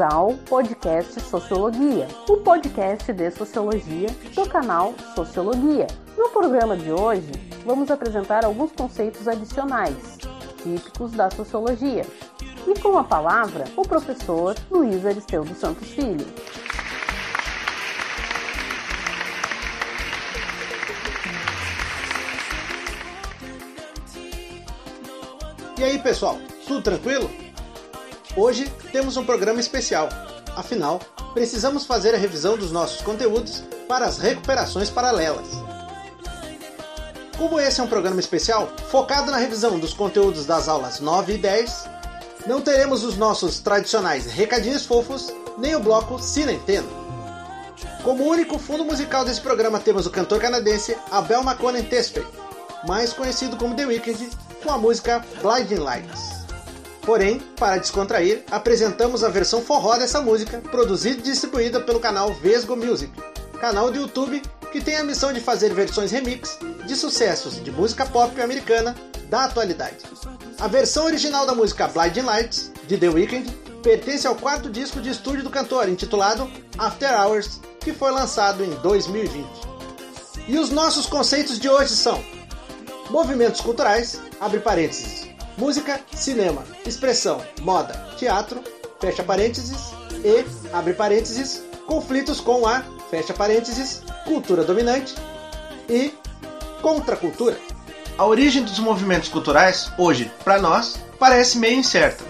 ao 0.00 0.34
podcast 0.48 1.20
Sociologia, 1.20 2.08
o 2.28 2.38
podcast 2.38 3.12
de 3.12 3.30
sociologia 3.30 4.08
do 4.34 4.48
canal 4.48 4.94
Sociologia. 5.14 5.86
No 6.16 6.30
programa 6.30 6.76
de 6.76 6.90
hoje, 6.90 7.30
vamos 7.66 7.90
apresentar 7.90 8.44
alguns 8.44 8.72
conceitos 8.72 9.28
adicionais, 9.28 10.18
típicos 10.62 11.12
da 11.12 11.30
sociologia. 11.30 12.06
E 12.66 12.78
com 12.80 12.96
a 12.96 13.04
palavra, 13.04 13.64
o 13.76 13.82
professor 13.82 14.56
Luiz 14.70 15.04
Aristeu 15.04 15.44
dos 15.44 15.58
Santos 15.58 15.88
Filho. 15.88 16.26
E 25.78 25.84
aí, 25.84 25.98
pessoal, 25.98 26.38
tudo 26.66 26.82
tranquilo? 26.82 27.39
Hoje 28.40 28.72
temos 28.90 29.18
um 29.18 29.24
programa 29.26 29.60
especial. 29.60 30.08
Afinal, 30.56 30.98
precisamos 31.34 31.84
fazer 31.84 32.14
a 32.14 32.16
revisão 32.16 32.56
dos 32.56 32.72
nossos 32.72 33.02
conteúdos 33.02 33.62
para 33.86 34.06
as 34.06 34.16
recuperações 34.16 34.88
paralelas. 34.88 35.46
Como 37.36 37.60
esse 37.60 37.82
é 37.82 37.84
um 37.84 37.86
programa 37.86 38.18
especial 38.18 38.72
focado 38.90 39.30
na 39.30 39.36
revisão 39.36 39.78
dos 39.78 39.92
conteúdos 39.92 40.46
das 40.46 40.68
aulas 40.70 41.00
9 41.00 41.34
e 41.34 41.36
10, 41.36 41.84
não 42.46 42.62
teremos 42.62 43.04
os 43.04 43.18
nossos 43.18 43.58
tradicionais 43.60 44.24
recadinhos 44.24 44.86
fofos 44.86 45.30
nem 45.58 45.76
o 45.76 45.80
bloco 45.80 46.18
Cinenteno. 46.18 46.88
Como 48.02 48.24
único 48.24 48.58
fundo 48.58 48.86
musical 48.86 49.22
desse 49.22 49.42
programa 49.42 49.78
temos 49.78 50.06
o 50.06 50.10
cantor 50.10 50.40
canadense 50.40 50.96
Abel 51.10 51.42
McConan 51.42 51.82
Tesfaye, 51.82 52.26
mais 52.88 53.12
conhecido 53.12 53.58
como 53.58 53.76
The 53.76 53.84
Weeknd, 53.84 54.30
com 54.62 54.72
a 54.72 54.78
música 54.78 55.22
Blinding 55.42 55.82
Lights. 55.82 56.39
Porém, 57.10 57.40
para 57.56 57.76
descontrair, 57.76 58.44
apresentamos 58.52 59.24
a 59.24 59.28
versão 59.28 59.60
forró 59.60 59.96
dessa 59.96 60.20
música, 60.20 60.58
produzida 60.70 61.18
e 61.18 61.22
distribuída 61.22 61.80
pelo 61.80 61.98
canal 61.98 62.32
Vesgo 62.34 62.76
Music, 62.76 63.12
canal 63.60 63.90
do 63.90 63.98
YouTube 63.98 64.40
que 64.70 64.80
tem 64.80 64.94
a 64.94 65.02
missão 65.02 65.32
de 65.32 65.40
fazer 65.40 65.74
versões 65.74 66.12
remix 66.12 66.56
de 66.86 66.94
sucessos 66.94 67.60
de 67.64 67.72
música 67.72 68.06
pop 68.06 68.40
americana 68.40 68.94
da 69.28 69.42
atualidade. 69.42 69.96
A 70.60 70.68
versão 70.68 71.04
original 71.04 71.44
da 71.44 71.52
música 71.52 71.88
Blinding 71.88 72.20
Lights, 72.20 72.70
de 72.86 72.96
The 72.96 73.08
Weeknd, 73.08 73.50
pertence 73.82 74.24
ao 74.24 74.36
quarto 74.36 74.70
disco 74.70 75.00
de 75.00 75.10
estúdio 75.10 75.42
do 75.42 75.50
cantor, 75.50 75.88
intitulado 75.88 76.48
After 76.78 77.12
Hours, 77.12 77.58
que 77.80 77.92
foi 77.92 78.12
lançado 78.12 78.62
em 78.62 78.70
2020. 78.82 79.48
E 80.46 80.56
os 80.56 80.70
nossos 80.70 81.06
conceitos 81.06 81.58
de 81.58 81.68
hoje 81.68 81.96
são 81.96 82.24
movimentos 83.10 83.60
culturais, 83.60 84.20
abre 84.40 84.60
parênteses, 84.60 85.19
música, 85.60 86.00
cinema, 86.14 86.64
expressão, 86.86 87.42
moda, 87.60 87.92
teatro, 88.16 88.64
fecha 88.98 89.22
parênteses, 89.22 89.92
e, 90.24 90.42
abre 90.72 90.94
parênteses, 90.94 91.62
conflitos 91.86 92.40
com 92.40 92.66
a, 92.66 92.82
fecha 93.10 93.34
parênteses, 93.34 94.02
cultura 94.24 94.64
dominante 94.64 95.14
e 95.86 96.14
contracultura. 96.80 97.58
A 98.16 98.24
origem 98.24 98.62
dos 98.62 98.78
movimentos 98.78 99.28
culturais, 99.28 99.92
hoje, 99.98 100.32
para 100.42 100.58
nós, 100.58 100.98
parece 101.18 101.58
meio 101.58 101.78
incerta. 101.78 102.24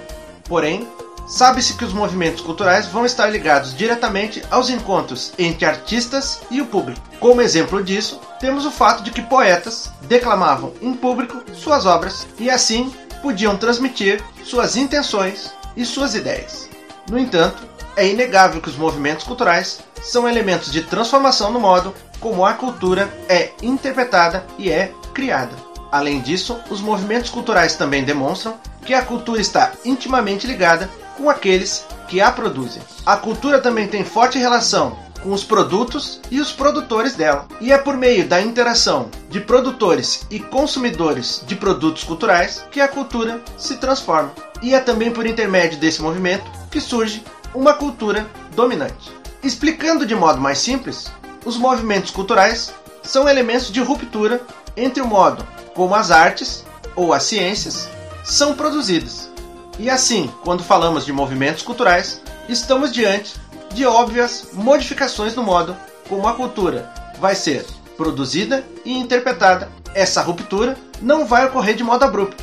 Porém, 0.48 0.88
sabe-se 1.28 1.74
que 1.74 1.84
os 1.84 1.92
movimentos 1.92 2.40
culturais 2.40 2.86
vão 2.86 3.06
estar 3.06 3.28
ligados 3.28 3.76
diretamente 3.76 4.42
aos 4.50 4.70
encontros 4.70 5.32
entre 5.38 5.64
artistas 5.64 6.40
e 6.50 6.60
o 6.60 6.66
público. 6.66 7.00
Como 7.20 7.40
exemplo 7.40 7.82
disso, 7.82 8.20
temos 8.40 8.66
o 8.66 8.72
fato 8.72 9.04
de 9.04 9.12
que 9.12 9.22
poetas 9.22 9.88
declamavam 10.02 10.72
em 10.82 10.94
público 10.94 11.44
suas 11.54 11.86
obras 11.86 12.26
e 12.36 12.50
assim 12.50 12.92
podiam 13.22 13.56
transmitir 13.56 14.22
suas 14.44 14.76
intenções 14.76 15.52
e 15.76 15.84
suas 15.84 16.14
ideias. 16.14 16.68
No 17.10 17.18
entanto, 17.18 17.62
é 17.96 18.06
inegável 18.06 18.60
que 18.60 18.68
os 18.68 18.76
movimentos 18.76 19.24
culturais 19.24 19.80
são 20.02 20.28
elementos 20.28 20.70
de 20.70 20.82
transformação 20.82 21.52
no 21.52 21.60
modo 21.60 21.94
como 22.18 22.44
a 22.44 22.54
cultura 22.54 23.12
é 23.28 23.50
interpretada 23.62 24.44
e 24.58 24.70
é 24.70 24.92
criada. 25.12 25.56
Além 25.90 26.20
disso, 26.20 26.60
os 26.70 26.80
movimentos 26.80 27.30
culturais 27.30 27.74
também 27.74 28.04
demonstram 28.04 28.54
que 28.84 28.94
a 28.94 29.02
cultura 29.02 29.40
está 29.40 29.72
intimamente 29.84 30.46
ligada 30.46 30.88
com 31.16 31.28
aqueles 31.28 31.84
que 32.06 32.20
a 32.20 32.30
produzem. 32.30 32.82
A 33.04 33.16
cultura 33.16 33.60
também 33.60 33.88
tem 33.88 34.04
forte 34.04 34.38
relação 34.38 34.96
com 35.22 35.32
os 35.32 35.44
produtos 35.44 36.20
e 36.30 36.40
os 36.40 36.52
produtores 36.52 37.14
dela. 37.14 37.46
E 37.60 37.72
é 37.72 37.78
por 37.78 37.96
meio 37.96 38.26
da 38.26 38.40
interação 38.40 39.10
de 39.28 39.40
produtores 39.40 40.26
e 40.30 40.38
consumidores 40.38 41.42
de 41.46 41.54
produtos 41.54 42.04
culturais 42.04 42.64
que 42.70 42.80
a 42.80 42.88
cultura 42.88 43.40
se 43.56 43.76
transforma. 43.76 44.32
E 44.62 44.74
é 44.74 44.80
também 44.80 45.10
por 45.10 45.26
intermédio 45.26 45.78
desse 45.78 46.02
movimento 46.02 46.44
que 46.70 46.80
surge 46.80 47.22
uma 47.54 47.74
cultura 47.74 48.26
dominante. 48.54 49.12
Explicando 49.42 50.04
de 50.04 50.14
modo 50.14 50.40
mais 50.40 50.58
simples, 50.58 51.10
os 51.44 51.56
movimentos 51.56 52.10
culturais 52.10 52.74
são 53.02 53.28
elementos 53.28 53.70
de 53.70 53.80
ruptura 53.80 54.42
entre 54.76 55.02
o 55.02 55.06
modo 55.06 55.46
como 55.74 55.94
as 55.94 56.10
artes 56.10 56.64
ou 56.94 57.12
as 57.12 57.22
ciências 57.22 57.88
são 58.24 58.54
produzidas. 58.54 59.30
E 59.78 59.88
assim, 59.88 60.30
quando 60.44 60.62
falamos 60.62 61.06
de 61.06 61.12
movimentos 61.12 61.62
culturais, 61.62 62.20
estamos 62.48 62.92
diante 62.92 63.34
de 63.72 63.86
óbvias 63.86 64.48
modificações 64.52 65.34
no 65.34 65.42
modo 65.42 65.76
como 66.08 66.26
a 66.26 66.34
cultura 66.34 66.92
vai 67.20 67.34
ser 67.34 67.64
produzida 67.96 68.64
e 68.84 68.92
interpretada. 68.92 69.68
Essa 69.94 70.22
ruptura 70.22 70.76
não 71.00 71.26
vai 71.26 71.46
ocorrer 71.46 71.74
de 71.74 71.84
modo 71.84 72.04
abrupto. 72.04 72.42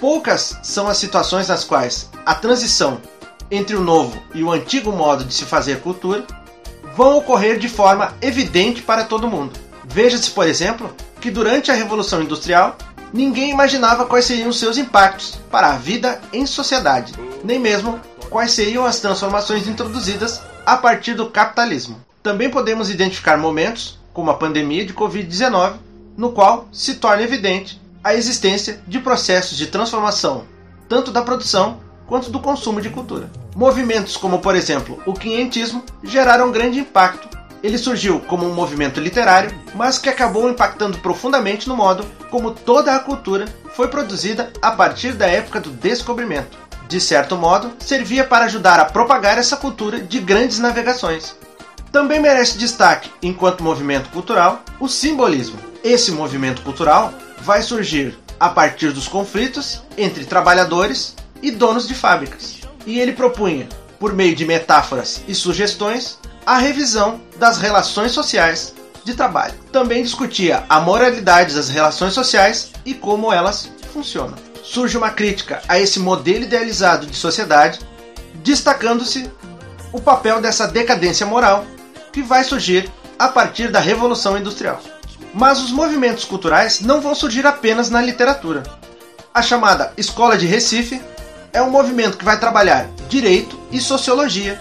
Poucas 0.00 0.58
são 0.62 0.88
as 0.88 0.96
situações 0.96 1.48
nas 1.48 1.64
quais 1.64 2.10
a 2.26 2.34
transição 2.34 3.00
entre 3.50 3.76
o 3.76 3.82
novo 3.82 4.20
e 4.34 4.42
o 4.42 4.50
antigo 4.50 4.90
modo 4.90 5.24
de 5.24 5.34
se 5.34 5.44
fazer 5.44 5.80
cultura 5.80 6.24
vão 6.96 7.18
ocorrer 7.18 7.58
de 7.58 7.68
forma 7.68 8.14
evidente 8.20 8.82
para 8.82 9.04
todo 9.04 9.28
mundo. 9.28 9.52
Veja-se, 9.84 10.30
por 10.30 10.46
exemplo, 10.46 10.94
que 11.20 11.30
durante 11.30 11.70
a 11.70 11.74
Revolução 11.74 12.22
Industrial 12.22 12.76
ninguém 13.12 13.50
imaginava 13.50 14.06
quais 14.06 14.24
seriam 14.24 14.52
seus 14.52 14.76
impactos 14.76 15.38
para 15.50 15.68
a 15.68 15.76
vida 15.76 16.20
em 16.32 16.46
sociedade, 16.46 17.12
nem 17.44 17.58
mesmo 17.58 18.00
quais 18.28 18.52
seriam 18.52 18.84
as 18.84 18.98
transformações 18.98 19.68
introduzidas 19.68 20.40
a 20.64 20.76
partir 20.76 21.14
do 21.14 21.30
capitalismo. 21.30 22.00
Também 22.22 22.50
podemos 22.50 22.88
identificar 22.88 23.36
momentos, 23.36 23.98
como 24.12 24.30
a 24.30 24.34
pandemia 24.34 24.84
de 24.84 24.94
Covid-19, 24.94 25.74
no 26.16 26.32
qual 26.32 26.68
se 26.72 26.94
torna 26.94 27.22
evidente 27.22 27.80
a 28.02 28.14
existência 28.14 28.80
de 28.86 28.98
processos 28.98 29.58
de 29.58 29.66
transformação, 29.66 30.44
tanto 30.88 31.10
da 31.10 31.22
produção 31.22 31.80
quanto 32.06 32.30
do 32.30 32.40
consumo 32.40 32.80
de 32.80 32.90
cultura. 32.90 33.30
Movimentos 33.56 34.16
como, 34.16 34.38
por 34.38 34.54
exemplo, 34.54 35.02
o 35.06 35.14
quinhentismo 35.14 35.82
geraram 36.02 36.52
grande 36.52 36.78
impacto. 36.78 37.34
Ele 37.62 37.78
surgiu 37.78 38.20
como 38.20 38.46
um 38.46 38.52
movimento 38.52 39.00
literário, 39.00 39.58
mas 39.74 39.98
que 39.98 40.08
acabou 40.08 40.50
impactando 40.50 40.98
profundamente 40.98 41.66
no 41.66 41.76
modo 41.76 42.04
como 42.30 42.50
toda 42.50 42.94
a 42.94 42.98
cultura 42.98 43.46
foi 43.74 43.88
produzida 43.88 44.52
a 44.60 44.70
partir 44.72 45.12
da 45.12 45.26
época 45.26 45.60
do 45.60 45.70
descobrimento 45.70 46.63
de 46.88 47.00
certo 47.00 47.36
modo, 47.36 47.72
servia 47.78 48.24
para 48.24 48.44
ajudar 48.44 48.78
a 48.78 48.84
propagar 48.84 49.38
essa 49.38 49.56
cultura 49.56 50.00
de 50.00 50.20
grandes 50.20 50.58
navegações. 50.58 51.34
Também 51.90 52.20
merece 52.20 52.58
destaque, 52.58 53.10
enquanto 53.22 53.62
movimento 53.62 54.10
cultural, 54.10 54.62
o 54.80 54.88
simbolismo. 54.88 55.58
Esse 55.82 56.10
movimento 56.10 56.62
cultural 56.62 57.14
vai 57.40 57.62
surgir 57.62 58.18
a 58.38 58.48
partir 58.48 58.90
dos 58.90 59.06
conflitos 59.06 59.82
entre 59.96 60.24
trabalhadores 60.24 61.14
e 61.40 61.50
donos 61.50 61.86
de 61.86 61.94
fábricas. 61.94 62.58
E 62.86 62.98
ele 62.98 63.12
propunha, 63.12 63.68
por 63.98 64.12
meio 64.12 64.34
de 64.34 64.44
metáforas 64.44 65.22
e 65.28 65.34
sugestões, 65.34 66.18
a 66.44 66.58
revisão 66.58 67.20
das 67.38 67.58
relações 67.58 68.12
sociais 68.12 68.74
de 69.04 69.14
trabalho. 69.14 69.54
Também 69.70 70.02
discutia 70.02 70.64
a 70.68 70.80
moralidade 70.80 71.54
das 71.54 71.68
relações 71.68 72.12
sociais 72.12 72.72
e 72.84 72.92
como 72.92 73.32
elas 73.32 73.70
funcionam 73.92 74.53
surge 74.74 74.98
uma 74.98 75.10
crítica 75.10 75.62
a 75.68 75.78
esse 75.78 76.00
modelo 76.00 76.42
idealizado 76.42 77.06
de 77.06 77.14
sociedade, 77.14 77.78
destacando-se 78.42 79.30
o 79.92 80.00
papel 80.00 80.40
dessa 80.40 80.66
decadência 80.66 81.24
moral 81.24 81.64
que 82.12 82.22
vai 82.22 82.42
surgir 82.42 82.90
a 83.16 83.28
partir 83.28 83.70
da 83.70 83.78
Revolução 83.78 84.36
Industrial. 84.36 84.80
Mas 85.32 85.60
os 85.60 85.70
movimentos 85.70 86.24
culturais 86.24 86.80
não 86.80 87.00
vão 87.00 87.14
surgir 87.14 87.46
apenas 87.46 87.88
na 87.88 88.02
literatura. 88.02 88.64
A 89.32 89.40
chamada 89.40 89.92
Escola 89.96 90.36
de 90.36 90.46
Recife 90.46 91.00
é 91.52 91.62
um 91.62 91.70
movimento 91.70 92.18
que 92.18 92.24
vai 92.24 92.40
trabalhar 92.40 92.88
direito 93.08 93.56
e 93.70 93.80
sociologia, 93.80 94.60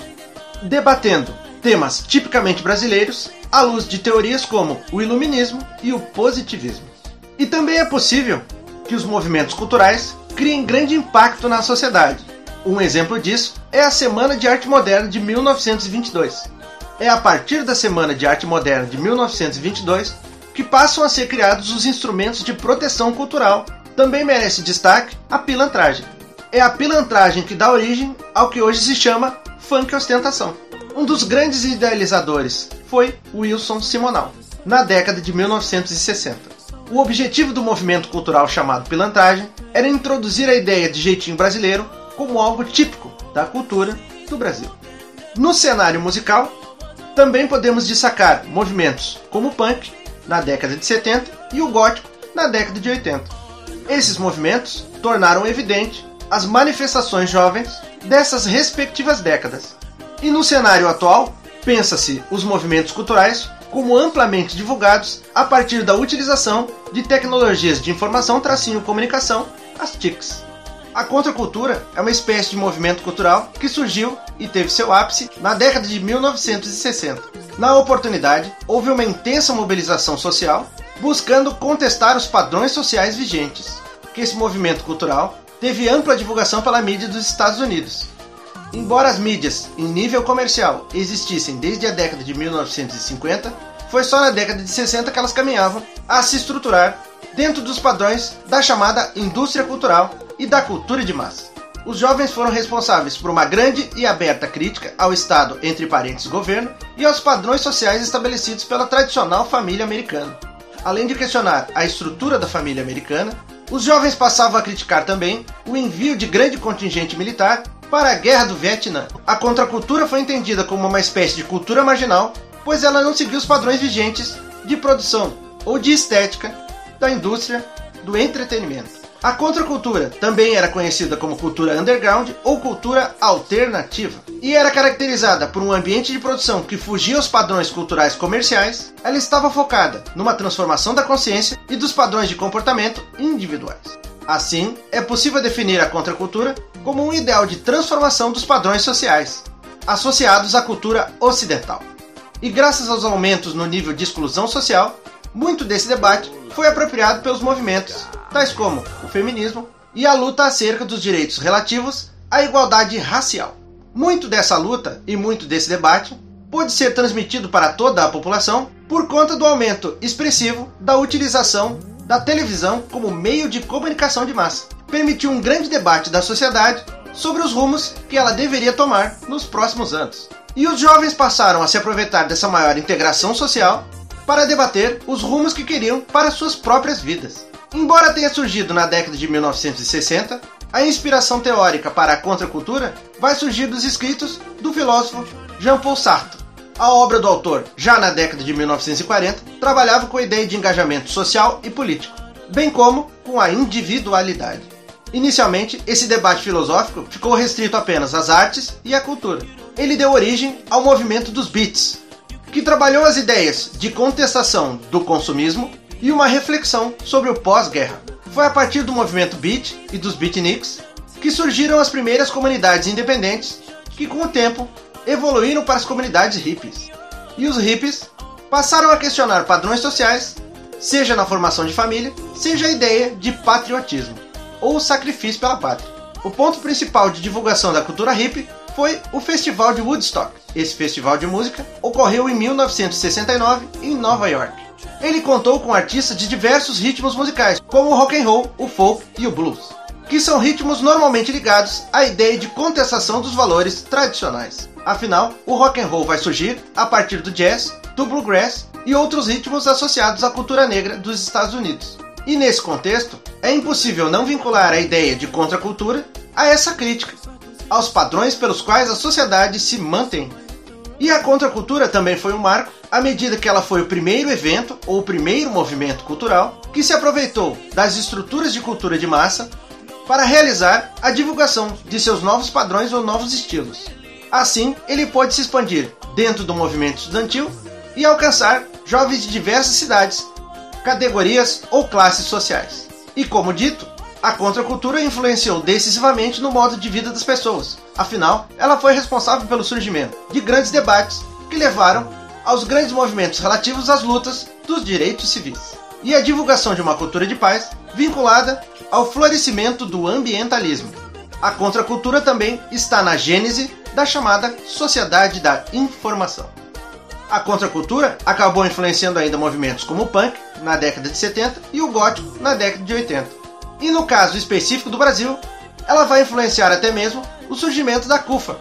debatendo 0.62 1.34
temas 1.60 2.04
tipicamente 2.08 2.62
brasileiros 2.62 3.32
à 3.52 3.62
luz 3.62 3.88
de 3.88 3.98
teorias 3.98 4.46
como 4.46 4.80
o 4.92 5.02
iluminismo 5.02 5.60
e 5.82 5.92
o 5.92 6.00
positivismo. 6.00 6.86
E 7.40 7.48
também 7.48 7.80
é 7.80 7.86
possível 7.86 8.44
que 8.94 8.98
os 8.98 9.06
movimentos 9.06 9.56
culturais 9.56 10.16
criem 10.36 10.64
grande 10.64 10.94
impacto 10.94 11.50
na 11.50 11.64
sociedade. 11.64 12.24
Um 12.64 12.80
exemplo 12.80 13.20
disso 13.20 13.56
é 13.72 13.82
a 13.82 13.90
Semana 13.90 14.38
de 14.38 14.48
Arte 14.48 14.68
Moderna 14.68 15.10
de 15.10 15.20
1922. 15.20 16.44
É 17.00 17.10
a 17.10 17.18
partir 17.18 17.64
da 17.64 17.74
Semana 17.74 18.14
de 18.14 18.28
Arte 18.28 18.46
Moderna 18.46 18.86
de 18.86 18.96
1922 19.00 20.14
que 20.54 20.64
passam 20.64 21.04
a 21.04 21.10
ser 21.10 21.28
criados 21.28 21.72
os 21.72 21.88
instrumentos 21.88 22.44
de 22.44 22.54
proteção 22.54 23.12
cultural. 23.12 23.66
Também 23.96 24.24
merece 24.24 24.62
destaque 24.62 25.18
a 25.28 25.40
pilantragem. 25.40 26.06
É 26.52 26.62
a 26.62 26.70
pilantragem 26.70 27.42
que 27.42 27.56
dá 27.56 27.72
origem 27.72 28.16
ao 28.36 28.52
que 28.52 28.62
hoje 28.62 28.80
se 28.80 28.96
chama 28.96 29.40
funk 29.58 29.96
ostentação. 29.96 30.56
Um 30.96 31.04
dos 31.04 31.24
grandes 31.24 31.66
idealizadores 31.66 32.70
foi 32.86 33.18
Wilson 33.34 33.82
Simonal, 33.82 34.32
na 34.64 34.84
década 34.84 35.20
de 35.20 35.34
1960. 35.34 36.54
O 36.94 37.00
objetivo 37.00 37.52
do 37.52 37.64
movimento 37.64 38.08
cultural 38.10 38.48
chamado 38.48 38.88
pilantragem 38.88 39.50
era 39.74 39.88
introduzir 39.88 40.48
a 40.48 40.54
ideia 40.54 40.88
de 40.88 41.02
jeitinho 41.02 41.36
brasileiro 41.36 41.90
como 42.16 42.40
algo 42.40 42.64
típico 42.64 43.12
da 43.34 43.46
cultura 43.46 43.98
do 44.30 44.38
Brasil. 44.38 44.70
No 45.36 45.56
cenário 45.56 46.00
musical, 46.00 46.54
também 47.16 47.48
podemos 47.48 47.88
destacar 47.88 48.46
movimentos 48.46 49.20
como 49.32 49.48
o 49.48 49.52
punk, 49.52 49.92
na 50.28 50.40
década 50.40 50.76
de 50.78 50.86
70, 50.86 51.32
e 51.52 51.64
o 51.64 51.70
gótico, 51.70 52.08
na 52.36 52.46
década 52.46 52.80
de 52.80 52.92
80. 52.92 53.24
Esses 53.90 54.20
movimentos 54.20 54.86
tornaram 55.02 55.48
evidente 55.48 56.06
as 56.30 56.46
manifestações 56.46 57.28
jovens 57.28 57.76
dessas 58.06 58.46
respectivas 58.46 59.20
décadas. 59.20 59.76
E 60.22 60.30
no 60.30 60.44
cenário 60.44 60.88
atual, 60.88 61.36
pensa-se 61.66 62.24
os 62.30 62.44
movimentos 62.44 62.92
culturais 62.92 63.50
como 63.74 63.98
amplamente 63.98 64.56
divulgados 64.56 65.22
a 65.34 65.44
partir 65.44 65.82
da 65.82 65.96
utilização 65.96 66.68
de 66.94 67.02
tecnologias 67.02 67.82
de 67.82 67.90
informação 67.90 68.40
tracinho 68.40 68.82
comunicação, 68.82 69.48
as 69.80 69.94
TICs. 69.94 70.44
A 70.94 71.04
contracultura 71.04 71.84
é 71.96 72.02
uma 72.02 72.12
espécie 72.12 72.52
de 72.52 72.56
movimento 72.56 73.02
cultural 73.02 73.52
que 73.60 73.68
surgiu 73.68 74.16
e 74.38 74.48
teve 74.48 74.70
seu 74.70 74.94
ápice 74.94 75.28
na 75.42 75.56
década 75.56 75.88
de 75.88 76.00
1960. 76.00 77.24
Na 77.58 77.76
oportunidade, 77.76 78.54
houve 78.68 78.92
uma 78.92 79.04
intensa 79.04 79.54
mobilização 79.54 80.16
social 80.16 80.70
buscando 81.02 81.56
contestar 81.56 82.16
os 82.16 82.28
padrões 82.28 82.72
sociais 82.72 83.16
vigentes, 83.16 83.82
que 84.14 84.22
esse 84.22 84.36
movimento 84.36 84.84
cultural 84.84 85.40
teve 85.60 85.90
ampla 85.90 86.16
divulgação 86.16 86.62
pela 86.62 86.82
mídia 86.82 87.08
dos 87.08 87.26
Estados 87.26 87.60
Unidos. 87.60 88.13
Embora 88.74 89.08
as 89.08 89.20
mídias 89.20 89.70
em 89.78 89.84
nível 89.84 90.24
comercial 90.24 90.88
existissem 90.96 91.58
desde 91.58 91.86
a 91.86 91.92
década 91.92 92.24
de 92.24 92.34
1950, 92.34 93.54
foi 93.92 94.04
só 94.04 94.20
na 94.20 94.32
década 94.32 94.64
de 94.64 94.70
60 94.70 95.12
que 95.12 95.20
elas 95.20 95.32
caminhavam 95.32 95.84
a 96.08 96.24
se 96.24 96.38
estruturar 96.38 97.00
dentro 97.36 97.62
dos 97.62 97.78
padrões 97.78 98.36
da 98.48 98.64
chamada 98.64 99.12
indústria 99.16 99.64
cultural 99.64 100.16
e 100.40 100.48
da 100.48 100.62
cultura 100.62 101.06
de 101.06 101.14
massa. 101.14 101.54
Os 101.86 102.00
jovens 102.00 102.32
foram 102.32 102.50
responsáveis 102.50 103.16
por 103.16 103.30
uma 103.30 103.46
grande 103.46 103.88
e 103.96 104.08
aberta 104.08 104.48
crítica 104.48 104.94
ao 104.98 105.14
Estado, 105.14 105.60
entre 105.62 105.86
parênteses 105.86 106.28
governo, 106.28 106.72
e 106.98 107.06
aos 107.06 107.20
padrões 107.20 107.62
sociais 107.62 108.02
estabelecidos 108.02 108.64
pela 108.64 108.88
tradicional 108.88 109.48
família 109.48 109.86
americana. 109.86 110.36
Além 110.84 111.06
de 111.06 111.14
questionar 111.14 111.68
a 111.76 111.86
estrutura 111.86 112.40
da 112.40 112.48
família 112.48 112.82
americana, 112.82 113.38
os 113.70 113.84
jovens 113.84 114.16
passavam 114.16 114.58
a 114.58 114.64
criticar 114.64 115.06
também 115.06 115.46
o 115.68 115.78
envio 115.78 116.16
de 116.16 116.26
grande 116.26 116.58
contingente 116.58 117.18
militar 117.18 117.64
para 117.94 118.10
a 118.10 118.16
Guerra 118.16 118.46
do 118.46 118.56
Vietnã. 118.56 119.08
A 119.28 119.36
contracultura 119.36 120.08
foi 120.08 120.20
entendida 120.20 120.64
como 120.64 120.88
uma 120.88 121.00
espécie 121.00 121.36
de 121.36 121.44
cultura 121.44 121.84
marginal, 121.84 122.34
pois 122.66 122.84
ela 122.84 123.04
não 123.04 123.14
seguia 123.14 123.38
os 123.38 123.46
padrões 123.46 123.80
vigentes 123.80 124.36
de 124.66 124.76
produção 124.76 125.38
ou 125.64 125.78
de 125.78 125.92
estética 125.92 126.52
da 127.00 127.12
indústria 127.12 127.64
do 128.04 128.18
entretenimento. 128.18 128.90
A 129.22 129.34
contracultura 129.34 130.10
também 130.10 130.56
era 130.56 130.70
conhecida 130.70 131.16
como 131.16 131.38
cultura 131.38 131.80
underground 131.80 132.32
ou 132.44 132.60
cultura 132.60 133.16
alternativa 133.22 134.20
e 134.42 134.56
era 134.56 134.72
caracterizada 134.72 135.46
por 135.46 135.62
um 135.62 135.72
ambiente 135.72 136.12
de 136.12 136.18
produção 136.18 136.64
que 136.64 136.78
fugia 136.78 137.16
aos 137.16 137.28
padrões 137.28 137.70
culturais 137.70 138.16
comerciais. 138.16 138.92
Ela 139.04 139.20
estava 139.20 139.52
focada 139.52 140.04
numa 140.16 140.34
transformação 140.34 140.96
da 140.96 141.04
consciência 141.04 141.60
e 141.70 141.76
dos 141.76 141.94
padrões 141.94 142.28
de 142.28 142.34
comportamento 142.34 143.06
individuais. 143.20 144.00
Assim, 144.26 144.78
é 144.92 145.02
possível 145.02 145.42
definir 145.42 145.80
a 145.80 145.86
contracultura 145.86 146.56
como 146.84 147.06
um 147.06 147.14
ideal 147.14 147.46
de 147.46 147.58
transformação 147.58 148.32
dos 148.32 148.46
padrões 148.46 148.82
sociais 148.82 149.44
associados 149.86 150.56
à 150.56 150.62
cultura 150.62 151.14
ocidental. 151.20 151.82
E 152.42 152.50
graças 152.50 152.90
aos 152.90 153.04
aumentos 153.04 153.54
no 153.54 153.66
nível 153.66 153.94
de 153.94 154.04
exclusão 154.04 154.48
social, 154.48 155.00
muito 155.34 155.64
desse 155.64 155.88
debate 155.88 156.32
foi 156.52 156.68
apropriado 156.68 157.22
pelos 157.22 157.42
movimentos 157.42 158.06
tais 158.32 158.52
como 158.52 158.84
o 159.04 159.08
feminismo 159.08 159.68
e 159.96 160.06
a 160.06 160.14
luta 160.14 160.46
acerca 160.46 160.84
dos 160.84 161.02
direitos 161.02 161.38
relativos 161.38 162.12
à 162.30 162.44
igualdade 162.44 162.98
racial. 162.98 163.56
Muito 163.94 164.28
dessa 164.28 164.58
luta 164.58 165.02
e 165.06 165.16
muito 165.16 165.46
desse 165.46 165.70
debate 165.70 166.18
pôde 166.50 166.72
ser 166.72 166.94
transmitido 166.94 167.50
para 167.50 167.74
toda 167.74 168.04
a 168.04 168.10
população 168.10 168.70
por 168.88 169.08
conta 169.08 169.36
do 169.36 169.46
aumento 169.46 169.98
expressivo 170.02 170.72
da 170.80 170.98
utilização 170.98 171.80
da 172.06 172.20
televisão 172.20 172.82
como 172.92 173.10
meio 173.10 173.50
de 173.50 173.62
comunicação 173.62 174.26
de 174.26 174.34
massa. 174.34 174.66
Permitiu 174.94 175.32
um 175.32 175.42
grande 175.42 175.70
debate 175.70 176.12
da 176.12 176.22
sociedade 176.22 176.84
sobre 177.14 177.42
os 177.42 177.52
rumos 177.52 177.96
que 178.08 178.16
ela 178.16 178.30
deveria 178.30 178.72
tomar 178.72 179.18
nos 179.28 179.44
próximos 179.44 179.92
anos. 179.92 180.30
E 180.56 180.68
os 180.68 180.80
jovens 180.80 181.16
passaram 181.16 181.64
a 181.64 181.68
se 181.68 181.76
aproveitar 181.76 182.28
dessa 182.28 182.48
maior 182.48 182.78
integração 182.78 183.34
social 183.34 183.88
para 184.28 184.46
debater 184.46 185.02
os 185.08 185.24
rumos 185.24 185.52
que 185.52 185.64
queriam 185.64 186.00
para 186.00 186.30
suas 186.30 186.56
próprias 186.56 187.02
vidas. 187.02 187.44
Embora 187.74 188.14
tenha 188.14 188.32
surgido 188.32 188.72
na 188.72 188.86
década 188.86 189.18
de 189.18 189.28
1960, 189.28 190.40
a 190.72 190.86
inspiração 190.86 191.40
teórica 191.40 191.90
para 191.90 192.14
a 192.14 192.18
contracultura 192.18 192.94
vai 193.20 193.34
surgir 193.34 193.66
dos 193.66 193.84
escritos 193.84 194.40
do 194.62 194.72
filósofo 194.72 195.26
Jean-Paul 195.60 195.96
Sartre. 195.96 196.40
A 196.78 196.94
obra 196.94 197.20
do 197.20 197.28
autor, 197.28 197.64
já 197.76 197.98
na 197.98 198.12
década 198.12 198.44
de 198.44 198.54
1940, 198.54 199.40
trabalhava 199.60 200.06
com 200.06 200.18
a 200.18 200.22
ideia 200.22 200.46
de 200.46 200.56
engajamento 200.56 201.10
social 201.10 201.60
e 201.64 201.72
político, 201.72 202.16
bem 202.50 202.70
como 202.70 203.10
com 203.24 203.42
a 203.42 203.50
individualidade. 203.50 204.73
Inicialmente, 205.14 205.80
esse 205.86 206.08
debate 206.08 206.42
filosófico 206.42 207.06
ficou 207.08 207.36
restrito 207.36 207.78
apenas 207.78 208.16
às 208.16 208.32
artes 208.32 208.74
e 208.84 208.96
à 208.96 209.00
cultura. 209.00 209.46
Ele 209.78 209.96
deu 209.96 210.12
origem 210.12 210.58
ao 210.72 210.84
movimento 210.84 211.30
dos 211.30 211.48
beats, 211.48 212.00
que 212.52 212.64
trabalhou 212.64 213.06
as 213.06 213.16
ideias 213.16 213.70
de 213.78 213.92
contestação 213.92 214.80
do 214.90 215.02
consumismo 215.02 215.72
e 216.02 216.12
uma 216.12 216.26
reflexão 216.26 216.96
sobre 217.06 217.30
o 217.30 217.36
pós-guerra. 217.36 218.02
Foi 218.32 218.48
a 218.48 218.50
partir 218.50 218.82
do 218.82 218.92
movimento 218.92 219.38
beat 219.38 219.76
e 219.92 220.00
dos 220.00 220.16
beatniks 220.16 220.80
que 221.22 221.30
surgiram 221.30 221.80
as 221.80 221.90
primeiras 221.90 222.32
comunidades 222.32 222.88
independentes 222.88 223.60
que, 223.92 224.08
com 224.08 224.24
o 224.24 224.28
tempo, 224.28 224.68
evoluíram 225.06 225.64
para 225.64 225.76
as 225.76 225.86
comunidades 225.86 226.40
hippies. 226.40 226.90
E 227.38 227.48
os 227.48 227.58
hippies 227.58 228.10
passaram 228.50 228.90
a 228.90 228.98
questionar 228.98 229.46
padrões 229.46 229.80
sociais, 229.80 230.36
seja 230.80 231.16
na 231.16 231.26
formação 231.26 231.66
de 231.66 231.74
família, 231.74 232.12
seja 232.36 232.66
a 232.66 232.72
ideia 232.72 233.12
de 233.12 233.32
patriotismo 233.32 234.33
ou 234.64 234.80
sacrifício 234.80 235.40
pela 235.40 235.58
pátria. 235.58 235.92
O 236.24 236.32
ponto 236.32 236.60
principal 236.60 237.10
de 237.10 237.22
divulgação 237.22 237.74
da 237.74 237.82
cultura 237.82 238.14
hippie 238.14 238.48
foi 238.76 239.00
o 239.12 239.20
Festival 239.20 239.74
de 239.74 239.82
Woodstock. 239.82 240.32
Esse 240.56 240.74
festival 240.74 241.18
de 241.18 241.28
música 241.28 241.66
ocorreu 241.82 242.30
em 242.30 242.36
1969 242.36 243.68
em 243.82 243.96
Nova 243.96 244.30
York. 244.30 244.54
Ele 245.02 245.22
contou 245.22 245.60
com 245.60 245.74
artistas 245.74 246.18
de 246.18 246.28
diversos 246.28 246.80
ritmos 246.80 247.16
musicais, 247.16 247.60
como 247.68 247.90
o 247.90 247.96
rock 247.96 248.18
and 248.18 248.24
roll, 248.24 248.52
o 248.58 248.68
folk 248.68 249.04
e 249.20 249.28
o 249.28 249.32
blues, 249.32 249.74
que 250.08 250.20
são 250.20 250.40
ritmos 250.40 250.82
normalmente 250.82 251.32
ligados 251.32 251.84
à 251.92 252.06
ideia 252.06 252.38
de 252.38 252.48
contestação 252.48 253.22
dos 253.22 253.34
valores 253.34 253.82
tradicionais. 253.84 254.70
Afinal, 254.86 255.34
o 255.46 255.56
rock 255.56 255.80
and 255.80 255.88
roll 255.88 256.06
vai 256.06 256.18
surgir 256.18 256.62
a 256.76 256.86
partir 256.86 257.18
do 257.18 257.32
jazz, 257.32 257.74
do 257.96 258.06
bluegrass 258.06 258.68
e 258.86 258.96
outros 258.96 259.28
ritmos 259.28 259.68
associados 259.68 260.24
à 260.24 260.30
cultura 260.30 260.68
negra 260.68 260.98
dos 260.98 261.22
Estados 261.22 261.54
Unidos. 261.54 261.98
E 262.26 262.36
nesse 262.38 262.62
contexto, 262.62 263.20
é 263.42 263.54
impossível 263.54 264.10
não 264.10 264.26
vincular 264.26 264.72
a 264.72 264.80
ideia 264.80 265.16
de 265.16 265.28
contracultura 265.28 266.06
a 266.36 266.48
essa 266.48 266.74
crítica, 266.74 267.14
aos 267.70 267.90
padrões 267.90 268.36
pelos 268.36 268.62
quais 268.62 268.90
a 268.90 268.96
sociedade 268.96 269.60
se 269.60 269.78
mantém. 269.78 270.32
E 271.00 271.12
a 271.12 271.20
contracultura 271.20 271.88
também 271.88 272.16
foi 272.16 272.34
um 272.34 272.38
marco 272.38 272.72
à 272.90 273.02
medida 273.02 273.36
que 273.36 273.50
ela 273.50 273.62
foi 273.62 273.82
o 273.82 273.88
primeiro 273.88 274.30
evento 274.30 274.78
ou 274.86 275.00
o 275.00 275.04
primeiro 275.04 275.50
movimento 275.50 276.04
cultural 276.04 276.62
que 276.72 276.84
se 276.84 276.94
aproveitou 276.94 277.58
das 277.74 277.98
estruturas 277.98 278.54
de 278.54 278.62
cultura 278.62 278.98
de 278.98 279.08
massa 279.08 279.50
para 280.08 280.24
realizar 280.24 280.94
a 281.02 281.12
divulgação 281.12 281.76
de 281.86 282.00
seus 282.00 282.22
novos 282.22 282.50
padrões 282.50 282.94
ou 282.94 283.04
novos 283.04 283.34
estilos. 283.34 283.88
Assim, 284.32 284.76
ele 284.88 285.06
pode 285.06 285.34
se 285.34 285.42
expandir 285.42 285.92
dentro 286.16 286.44
do 286.44 286.54
movimento 286.54 287.00
estudantil 287.00 287.50
e 287.96 288.06
alcançar 288.06 288.64
jovens 288.86 289.24
de 289.24 289.30
diversas 289.30 289.76
cidades, 289.76 290.26
categorias 290.84 291.64
ou 291.72 291.88
classes 291.88 292.26
sociais. 292.26 292.88
E 293.16 293.26
como 293.26 293.54
dito, 293.54 293.88
a 294.22 294.32
contracultura 294.32 295.02
influenciou 295.02 295.62
decisivamente 295.62 296.42
no 296.42 296.52
modo 296.52 296.78
de 296.78 296.90
vida 296.90 297.10
das 297.10 297.24
pessoas. 297.24 297.78
Afinal, 297.98 298.48
ela 298.58 298.78
foi 298.78 298.94
responsável 298.94 299.48
pelo 299.48 299.64
surgimento 299.64 300.18
de 300.32 300.40
grandes 300.40 300.72
debates 300.72 301.24
que 301.50 301.58
levaram 301.58 302.08
aos 302.46 302.64
grandes 302.64 302.92
movimentos 302.92 303.40
relativos 303.40 303.90
às 303.90 304.02
lutas 304.02 304.48
dos 304.68 304.84
direitos 304.84 305.30
civis 305.30 305.76
e 306.04 306.14
a 306.14 306.22
divulgação 306.22 306.76
de 306.76 306.82
uma 306.82 306.96
cultura 306.96 307.26
de 307.26 307.36
paz 307.36 307.70
vinculada 307.96 308.62
ao 308.92 309.12
florescimento 309.12 309.86
do 309.86 310.08
ambientalismo. 310.08 310.92
A 311.42 311.52
contracultura 311.52 312.22
também 312.22 312.62
está 312.72 313.02
na 313.02 313.18
gênese 313.18 313.76
da 313.94 314.06
chamada 314.06 314.56
sociedade 314.66 315.40
da 315.40 315.64
informação. 315.74 316.50
A 317.34 317.40
contracultura 317.40 318.16
acabou 318.28 318.64
influenciando 318.64 319.18
ainda 319.18 319.40
movimentos 319.40 319.84
como 319.84 320.04
o 320.04 320.08
punk 320.08 320.38
na 320.62 320.76
década 320.76 321.10
de 321.10 321.18
70 321.18 321.60
e 321.74 321.82
o 321.82 321.92
gótico 321.92 322.38
na 322.40 322.54
década 322.54 322.84
de 322.84 322.94
80. 322.94 323.28
E 323.82 323.90
no 323.90 324.06
caso 324.06 324.38
específico 324.38 324.92
do 324.92 325.00
Brasil, 325.00 325.36
ela 325.88 326.04
vai 326.04 326.22
influenciar 326.22 326.72
até 326.72 326.92
mesmo 326.92 327.24
o 327.50 327.56
surgimento 327.56 328.08
da 328.08 328.20
CUFA, 328.20 328.58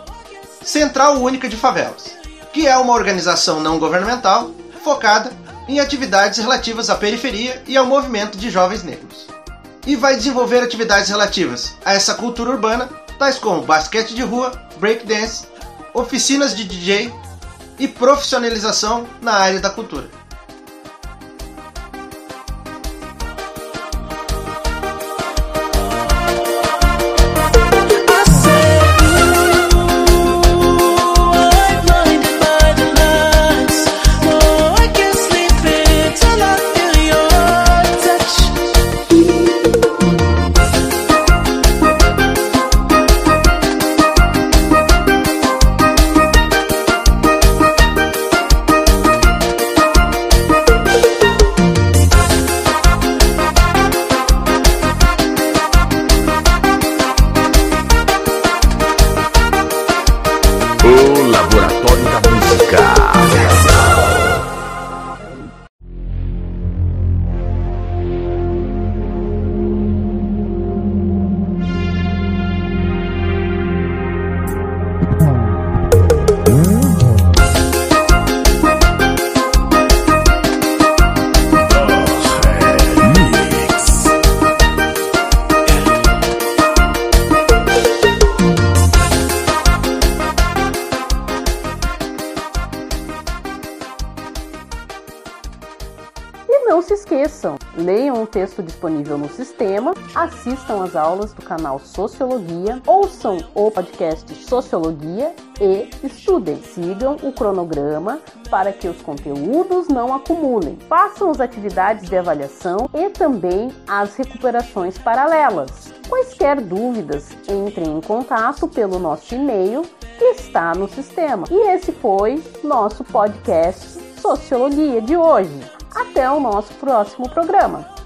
Central 0.64 1.18
Única 1.18 1.50
de 1.50 1.56
Favelas, 1.56 2.16
que 2.50 2.66
é 2.66 2.74
uma 2.78 2.94
organização 2.94 3.60
não 3.60 3.78
governamental 3.78 4.50
focada 4.82 5.30
em 5.68 5.78
atividades 5.78 6.38
relativas 6.38 6.88
à 6.88 6.94
periferia 6.94 7.62
e 7.66 7.76
ao 7.76 7.84
movimento 7.84 8.38
de 8.38 8.48
jovens 8.48 8.82
negros. 8.82 9.26
E 9.86 9.96
vai 9.96 10.16
desenvolver 10.16 10.62
atividades 10.62 11.10
relativas 11.10 11.74
a 11.84 11.92
essa 11.92 12.14
cultura 12.14 12.52
urbana, 12.52 12.88
tais 13.18 13.36
como 13.36 13.66
basquete 13.66 14.14
de 14.14 14.22
rua, 14.22 14.50
breakdance, 14.78 15.46
oficinas 15.92 16.56
de 16.56 16.64
DJ 16.64 17.12
e 17.82 17.88
profissionalização 17.88 19.08
na 19.20 19.32
área 19.32 19.58
da 19.58 19.68
cultura. 19.68 20.08
Esqueçam, 96.80 97.56
leiam 97.76 98.22
o 98.22 98.26
texto 98.26 98.62
disponível 98.62 99.18
no 99.18 99.28
sistema, 99.28 99.94
assistam 100.14 100.82
às 100.82 100.96
aulas 100.96 101.32
do 101.32 101.42
canal 101.42 101.78
Sociologia, 101.78 102.80
ouçam 102.86 103.38
o 103.54 103.70
podcast 103.70 104.34
Sociologia 104.34 105.34
e 105.60 105.90
estudem. 106.06 106.62
Sigam 106.62 107.16
o 107.22 107.32
cronograma 107.32 108.20
para 108.48 108.72
que 108.72 108.88
os 108.88 109.02
conteúdos 109.02 109.88
não 109.88 110.14
acumulem. 110.14 110.78
Façam 110.88 111.30
as 111.30 111.40
atividades 111.40 112.08
de 112.08 112.16
avaliação 112.16 112.88
e 112.94 113.10
também 113.10 113.70
as 113.86 114.14
recuperações 114.16 114.96
paralelas. 114.98 115.92
Quaisquer 116.08 116.60
dúvidas, 116.60 117.30
entrem 117.48 117.98
em 117.98 118.00
contato 118.00 118.68
pelo 118.68 118.98
nosso 118.98 119.34
e-mail 119.34 119.82
que 120.18 120.24
está 120.24 120.74
no 120.74 120.88
sistema. 120.88 121.46
E 121.50 121.70
esse 121.70 121.92
foi 121.92 122.42
nosso 122.62 123.04
podcast 123.04 124.00
Sociologia 124.20 125.00
de 125.00 125.16
hoje. 125.16 125.81
Até 125.94 126.30
o 126.30 126.40
nosso 126.40 126.72
próximo 126.75 127.28
programa. 127.28 128.01